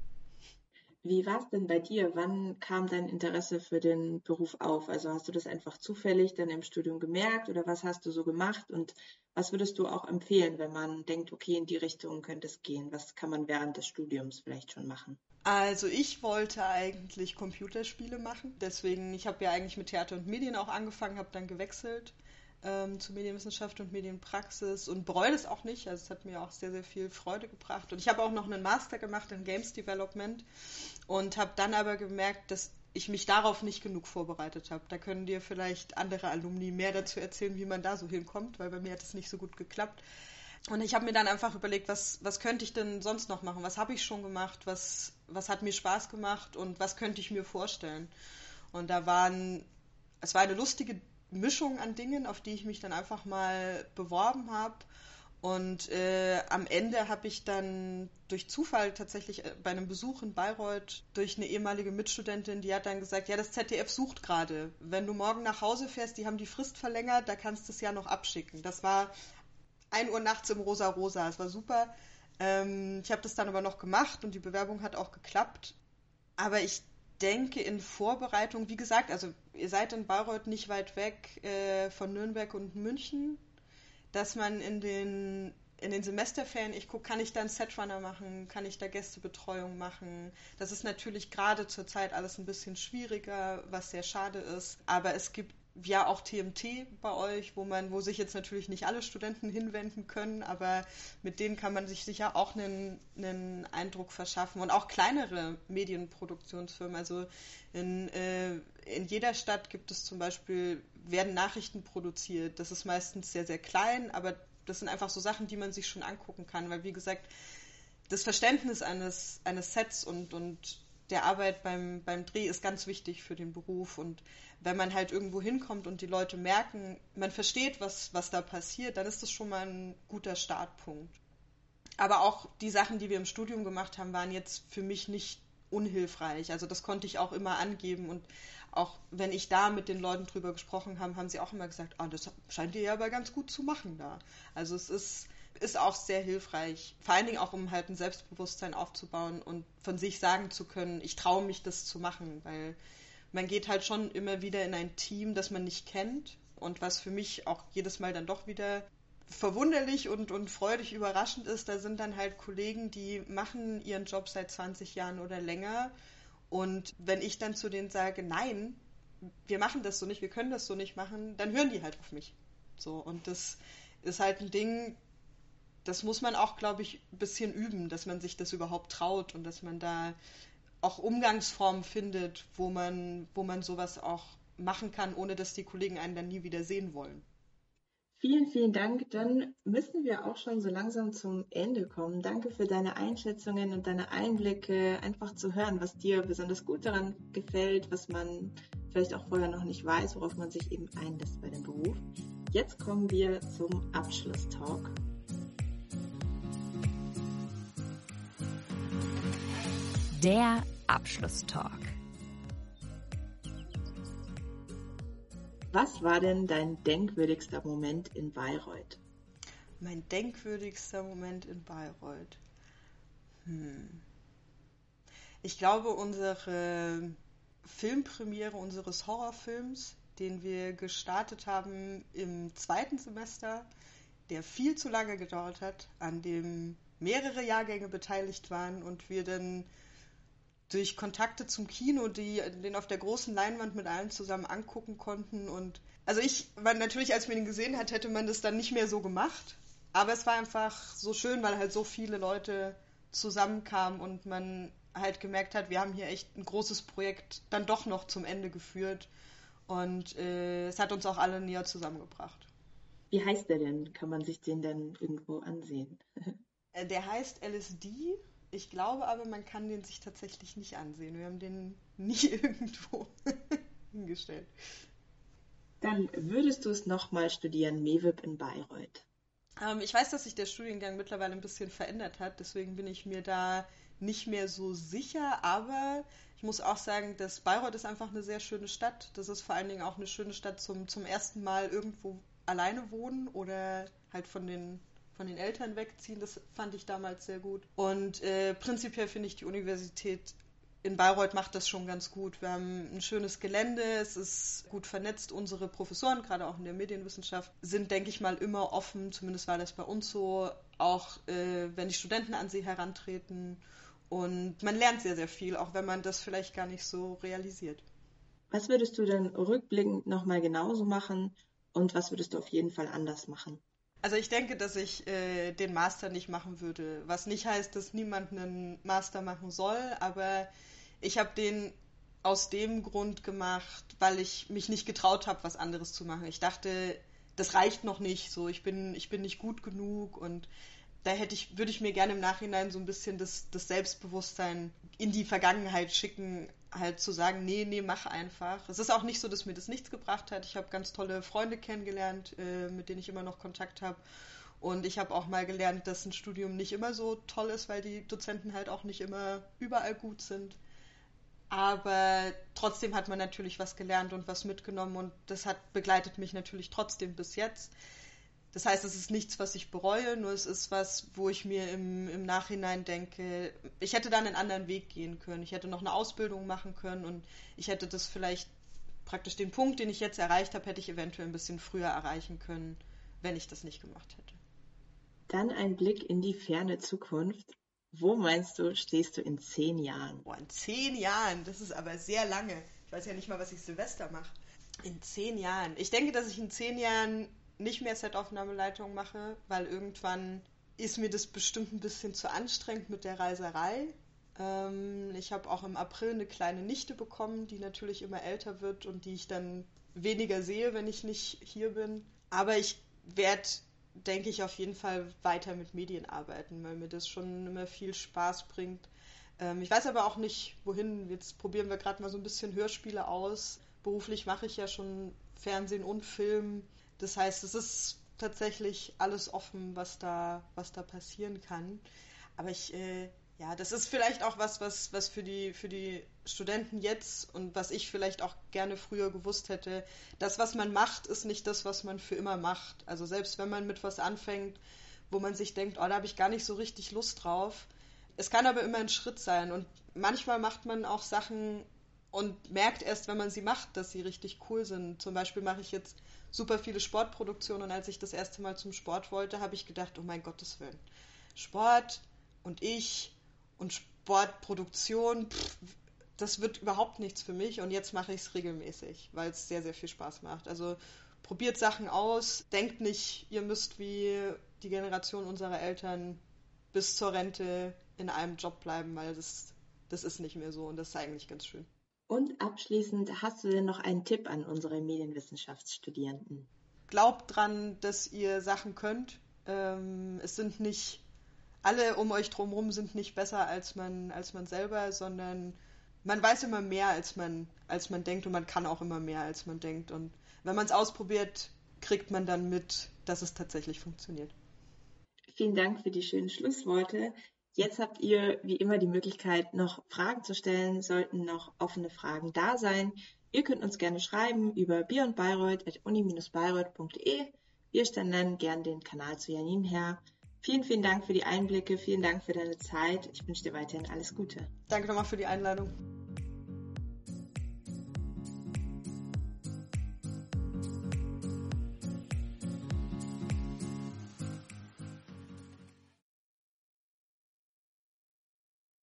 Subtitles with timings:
[1.09, 2.11] Wie war es denn bei dir?
[2.14, 4.88] Wann kam dein Interesse für den Beruf auf?
[4.88, 8.25] Also hast du das einfach zufällig dann im Studium gemerkt oder was hast du so
[8.25, 8.71] gemacht?
[8.71, 8.92] Und
[9.35, 12.90] was würdest du auch empfehlen, wenn man denkt, okay, in die Richtung könnte es gehen?
[12.90, 15.16] Was kann man während des Studiums vielleicht schon machen?
[15.45, 18.57] Also ich wollte eigentlich Computerspiele machen.
[18.61, 22.14] Deswegen, ich habe ja eigentlich mit Theater und Medien auch angefangen, habe dann gewechselt
[22.62, 25.88] ähm, zu Medienwissenschaft und Medienpraxis und bereue das auch nicht.
[25.88, 27.92] Also es hat mir auch sehr, sehr viel Freude gebracht.
[27.92, 30.45] Und ich habe auch noch einen Master gemacht in Games Development
[31.07, 34.85] und habe dann aber gemerkt, dass ich mich darauf nicht genug vorbereitet habe.
[34.88, 38.71] Da können dir vielleicht andere Alumni mehr dazu erzählen, wie man da so hinkommt, weil
[38.71, 40.03] bei mir hat es nicht so gut geklappt.
[40.71, 43.62] Und ich habe mir dann einfach überlegt, was, was könnte ich denn sonst noch machen?
[43.62, 44.61] Was habe ich schon gemacht?
[44.64, 46.57] Was, was hat mir Spaß gemacht?
[46.57, 48.09] Und was könnte ich mir vorstellen?
[48.73, 49.64] Und da waren,
[50.21, 54.51] es war eine lustige Mischung an Dingen, auf die ich mich dann einfach mal beworben
[54.51, 54.77] habe.
[55.41, 60.35] Und äh, am Ende habe ich dann durch Zufall tatsächlich äh, bei einem Besuch in
[60.35, 64.73] Bayreuth durch eine ehemalige Mitstudentin, die hat dann gesagt, ja, das ZDF sucht gerade.
[64.81, 67.81] Wenn du morgen nach Hause fährst, die haben die Frist verlängert, da kannst du es
[67.81, 68.62] ja noch abschicken.
[68.62, 69.11] Das war
[69.91, 71.29] 1 Uhr nachts im Rosa Rosa.
[71.29, 71.95] Es war super.
[72.41, 75.75] Ähm, ich habe das dann aber noch gemacht und die Bewerbung hat auch geklappt.
[76.37, 76.83] Aber ich
[77.22, 82.12] denke in Vorbereitung, wie gesagt, also ihr seid in Bayreuth nicht weit weg äh, von
[82.12, 83.38] Nürnberg und München
[84.16, 88.48] dass man in den in den Semesterferien, ich gucke, kann ich da einen Setrunner machen,
[88.48, 90.33] kann ich da Gästebetreuung machen.
[90.59, 94.79] Das ist natürlich gerade zur Zeit alles ein bisschen schwieriger, was sehr schade ist.
[94.87, 98.87] Aber es gibt ja auch TMT bei euch, wo man, wo sich jetzt natürlich nicht
[98.87, 100.87] alle Studenten hinwenden können, aber
[101.23, 104.62] mit denen kann man sich sicher auch einen, einen Eindruck verschaffen.
[104.62, 106.97] Und auch kleinere Medienproduktionsfirmen.
[106.97, 107.27] Also
[107.73, 108.55] in, äh,
[108.87, 112.59] in jeder Stadt gibt es zum Beispiel, werden Nachrichten produziert.
[112.59, 114.35] Das ist meistens sehr, sehr klein, aber
[114.65, 117.27] das sind einfach so Sachen, die man sich schon angucken kann, weil wie gesagt,
[118.09, 123.23] das Verständnis eines, eines Sets und, und der Arbeit beim, beim Dreh ist ganz wichtig
[123.23, 123.99] für den Beruf.
[123.99, 124.23] Und
[124.61, 128.97] wenn man halt irgendwo hinkommt und die Leute merken, man versteht, was, was da passiert,
[128.97, 131.14] dann ist das schon mal ein guter Startpunkt.
[131.97, 135.40] Aber auch die Sachen, die wir im Studium gemacht haben, waren jetzt für mich nicht
[135.71, 136.53] unhilfreich.
[136.53, 138.25] Also das konnte ich auch immer angeben und
[138.71, 141.95] auch wenn ich da mit den Leuten drüber gesprochen habe, haben sie auch immer gesagt,
[141.99, 144.19] ah, das scheint ihr ja aber ganz gut zu machen da.
[144.55, 146.95] Also es ist ist auch sehr hilfreich.
[147.01, 151.01] Vor allen Dingen auch, um halt ein Selbstbewusstsein aufzubauen und von sich sagen zu können,
[151.03, 152.77] ich traue mich, das zu machen, weil
[153.33, 156.99] man geht halt schon immer wieder in ein Team, das man nicht kennt und was
[156.99, 158.83] für mich auch jedes Mal dann doch wieder
[159.29, 164.29] verwunderlich und, und freudig überraschend ist, da sind dann halt Kollegen, die machen ihren Job
[164.29, 165.90] seit 20 Jahren oder länger
[166.49, 168.77] und wenn ich dann zu denen sage, nein,
[169.47, 171.99] wir machen das so nicht, wir können das so nicht machen, dann hören die halt
[171.99, 172.35] auf mich.
[172.77, 173.59] So, und das
[174.03, 174.97] ist halt ein Ding,
[175.87, 179.35] das muss man auch, glaube ich, ein bisschen üben, dass man sich das überhaupt traut
[179.35, 180.14] und dass man da
[180.81, 184.25] auch Umgangsformen findet, wo man, wo man sowas auch
[184.59, 187.22] machen kann, ohne dass die Kollegen einen dann nie wieder sehen wollen.
[188.18, 189.11] Vielen, vielen Dank.
[189.11, 192.22] Dann müssen wir auch schon so langsam zum Ende kommen.
[192.22, 197.14] Danke für deine Einschätzungen und deine Einblicke, einfach zu hören, was dir besonders gut daran
[197.33, 198.53] gefällt, was man
[198.90, 201.96] vielleicht auch vorher noch nicht weiß, worauf man sich eben einlässt bei dem Beruf.
[202.53, 204.90] Jetzt kommen wir zum Abschlusstalk.
[210.27, 211.87] Der Abschlusstalk.
[215.71, 218.99] Was war denn dein denkwürdigster Moment in Bayreuth?
[219.79, 222.41] Mein denkwürdigster Moment in Bayreuth.
[223.45, 224.03] Hm.
[225.43, 227.15] Ich glaube, unsere
[227.65, 233.65] Filmpremiere unseres Horrorfilms, den wir gestartet haben im zweiten Semester,
[234.31, 239.62] der viel zu lange gedauert hat, an dem mehrere Jahrgänge beteiligt waren und wir dann
[240.68, 245.48] durch Kontakte zum Kino, die den auf der großen Leinwand mit allen zusammen angucken konnten.
[245.48, 248.72] Und also ich, man, natürlich, als man ihn gesehen hat, hätte man das dann nicht
[248.72, 249.57] mehr so gemacht.
[249.92, 252.74] Aber es war einfach so schön, weil halt so viele Leute
[253.12, 257.87] zusammenkamen und man halt gemerkt hat, wir haben hier echt ein großes Projekt dann doch
[257.87, 259.09] noch zum Ende geführt.
[259.66, 262.46] Und äh, es hat uns auch alle näher zusammengebracht.
[263.11, 263.92] Wie heißt der denn?
[263.92, 265.98] Kann man sich den dann irgendwo ansehen?
[266.72, 268.18] Äh, der heißt LSD
[268.51, 271.19] ich glaube aber, man kann den sich tatsächlich nicht ansehen.
[271.19, 273.07] Wir haben den nie irgendwo
[273.93, 274.47] hingestellt.
[275.81, 279.05] Dann würdest du es nochmal studieren, MEWIP in Bayreuth?
[279.61, 283.07] Ähm, ich weiß, dass sich der Studiengang mittlerweile ein bisschen verändert hat, deswegen bin ich
[283.07, 283.67] mir da
[284.01, 286.05] nicht mehr so sicher, aber
[286.37, 289.11] ich muss auch sagen, dass Bayreuth ist einfach eine sehr schöne Stadt.
[289.15, 292.91] Das ist vor allen Dingen auch eine schöne Stadt zum, zum ersten Mal irgendwo alleine
[292.91, 294.79] wohnen oder halt von den
[295.16, 296.20] von den Eltern wegziehen.
[296.20, 297.62] Das fand ich damals sehr gut.
[297.76, 300.35] Und äh, prinzipiell finde ich die Universität
[300.87, 302.40] in Bayreuth macht das schon ganz gut.
[302.40, 305.33] Wir haben ein schönes Gelände, es ist gut vernetzt.
[305.33, 309.11] Unsere Professoren, gerade auch in der Medienwissenschaft, sind, denke ich mal, immer offen.
[309.11, 310.48] Zumindest war das bei uns so.
[310.79, 313.57] Auch äh, wenn die Studenten an sie herantreten.
[314.09, 317.83] Und man lernt sehr, sehr viel, auch wenn man das vielleicht gar nicht so realisiert.
[318.50, 321.35] Was würdest du denn rückblickend nochmal genauso machen
[321.72, 323.59] und was würdest du auf jeden Fall anders machen?
[324.07, 327.92] Also ich denke, dass ich äh, den Master nicht machen würde, was nicht heißt, dass
[327.92, 330.47] niemand einen Master machen soll, aber
[331.01, 331.73] ich habe den
[332.23, 336.25] aus dem Grund gemacht, weil ich mich nicht getraut habe, was anderes zu machen.
[336.27, 336.97] Ich dachte,
[337.35, 340.49] das reicht noch nicht, so ich bin ich bin nicht gut genug und
[341.03, 344.73] da hätte ich würde ich mir gerne im Nachhinein so ein bisschen das, das Selbstbewusstsein
[344.99, 348.68] in die Vergangenheit schicken, halt zu sagen, nee, nee, mach einfach.
[348.68, 350.44] Es ist auch nicht so, dass mir das nichts gebracht hat.
[350.44, 353.96] Ich habe ganz tolle Freunde kennengelernt, äh, mit denen ich immer noch Kontakt habe.
[354.61, 357.83] Und ich habe auch mal gelernt, dass ein Studium nicht immer so toll ist, weil
[357.83, 360.57] die Dozenten halt auch nicht immer überall gut sind.
[361.48, 366.33] Aber trotzdem hat man natürlich was gelernt und was mitgenommen und das hat begleitet mich
[366.33, 367.72] natürlich trotzdem bis jetzt.
[368.57, 371.71] Das heißt, es ist nichts, was ich bereue, nur es ist was, wo ich mir
[371.73, 375.42] im, im Nachhinein denke, ich hätte dann einen anderen Weg gehen können.
[375.42, 377.23] Ich hätte noch eine Ausbildung machen können und
[377.59, 378.49] ich hätte das vielleicht
[379.05, 382.38] praktisch den Punkt, den ich jetzt erreicht habe, hätte ich eventuell ein bisschen früher erreichen
[382.38, 382.79] können,
[383.21, 384.33] wenn ich das nicht gemacht hätte.
[385.29, 387.53] Dann ein Blick in die ferne Zukunft.
[387.92, 390.23] Wo meinst du, stehst du in zehn Jahren?
[390.23, 392.62] Boah, in zehn Jahren, das ist aber sehr lange.
[392.87, 394.33] Ich weiß ja nicht mal, was ich Silvester mache.
[394.83, 395.75] In zehn Jahren.
[395.77, 400.42] Ich denke, dass ich in zehn Jahren nicht mehr Set-Aufnahmeleitung mache, weil irgendwann
[400.77, 403.87] ist mir das bestimmt ein bisschen zu anstrengend mit der Reiserei.
[404.38, 408.87] Ähm, ich habe auch im April eine kleine Nichte bekommen, die natürlich immer älter wird
[408.87, 409.64] und die ich dann
[409.95, 412.05] weniger sehe, wenn ich nicht hier bin.
[412.29, 413.49] Aber ich werde,
[413.95, 417.95] denke ich, auf jeden Fall weiter mit Medien arbeiten, weil mir das schon immer viel
[417.95, 418.88] Spaß bringt.
[419.38, 421.09] Ähm, ich weiß aber auch nicht, wohin.
[421.09, 423.61] Jetzt probieren wir gerade mal so ein bisschen Hörspiele aus.
[423.83, 426.62] Beruflich mache ich ja schon Fernsehen und Film.
[426.99, 431.81] Das heißt, es ist tatsächlich alles offen, was da, was da passieren kann.
[432.37, 436.03] Aber ich, äh, ja, das ist vielleicht auch was, was, was für die, für die
[436.25, 439.85] Studenten jetzt und was ich vielleicht auch gerne früher gewusst hätte.
[440.19, 442.77] Das, was man macht, ist nicht das, was man für immer macht.
[442.87, 444.59] Also selbst wenn man mit was anfängt,
[445.11, 447.67] wo man sich denkt, oh, da habe ich gar nicht so richtig Lust drauf.
[448.17, 451.63] Es kann aber immer ein Schritt sein und manchmal macht man auch Sachen
[452.11, 455.03] und merkt erst, wenn man sie macht, dass sie richtig cool sind.
[455.03, 455.97] Zum Beispiel mache ich jetzt
[456.31, 459.99] super viele Sportproduktionen und als ich das erste Mal zum Sport wollte, habe ich gedacht,
[459.99, 460.79] oh mein Gottes Willen,
[461.35, 462.01] Sport
[462.42, 463.14] und ich
[463.59, 465.57] und Sportproduktion, pff,
[466.16, 469.62] das wird überhaupt nichts für mich und jetzt mache ich es regelmäßig, weil es sehr,
[469.62, 470.49] sehr viel Spaß macht.
[470.49, 470.77] Also
[471.23, 476.19] probiert Sachen aus, denkt nicht, ihr müsst wie die Generation unserer Eltern
[476.73, 479.53] bis zur Rente in einem Job bleiben, weil das,
[479.88, 481.66] das ist nicht mehr so und das ist eigentlich ganz schön.
[482.09, 486.47] Und abschließend, hast du denn noch einen Tipp an unsere Medienwissenschaftsstudierenden?
[486.88, 489.19] Glaubt dran, dass ihr Sachen könnt.
[489.47, 491.03] Ähm, es sind nicht
[491.66, 495.53] alle um euch drumherum sind nicht besser als man, als man selber, sondern
[496.05, 499.23] man weiß immer mehr, als man, als man denkt und man kann auch immer mehr,
[499.23, 499.90] als man denkt.
[499.90, 500.12] Und
[500.45, 504.33] wenn man es ausprobiert, kriegt man dann mit, dass es tatsächlich funktioniert.
[505.35, 507.12] Vielen Dank für die schönen Schlussworte.
[507.57, 512.35] Jetzt habt ihr wie immer die Möglichkeit, noch Fragen zu stellen, sollten noch offene Fragen
[512.35, 512.92] da sein.
[513.33, 517.33] Ihr könnt uns gerne schreiben über bierundbayreuth.uni-bayreuth.de.
[517.73, 519.99] Wir stellen dann gern den Kanal zu Janin her.
[520.42, 523.09] Vielen, vielen Dank für die Einblicke, vielen Dank für deine Zeit.
[523.14, 524.47] Ich wünsche dir weiterhin alles Gute.
[524.69, 525.96] Danke nochmal für die Einladung.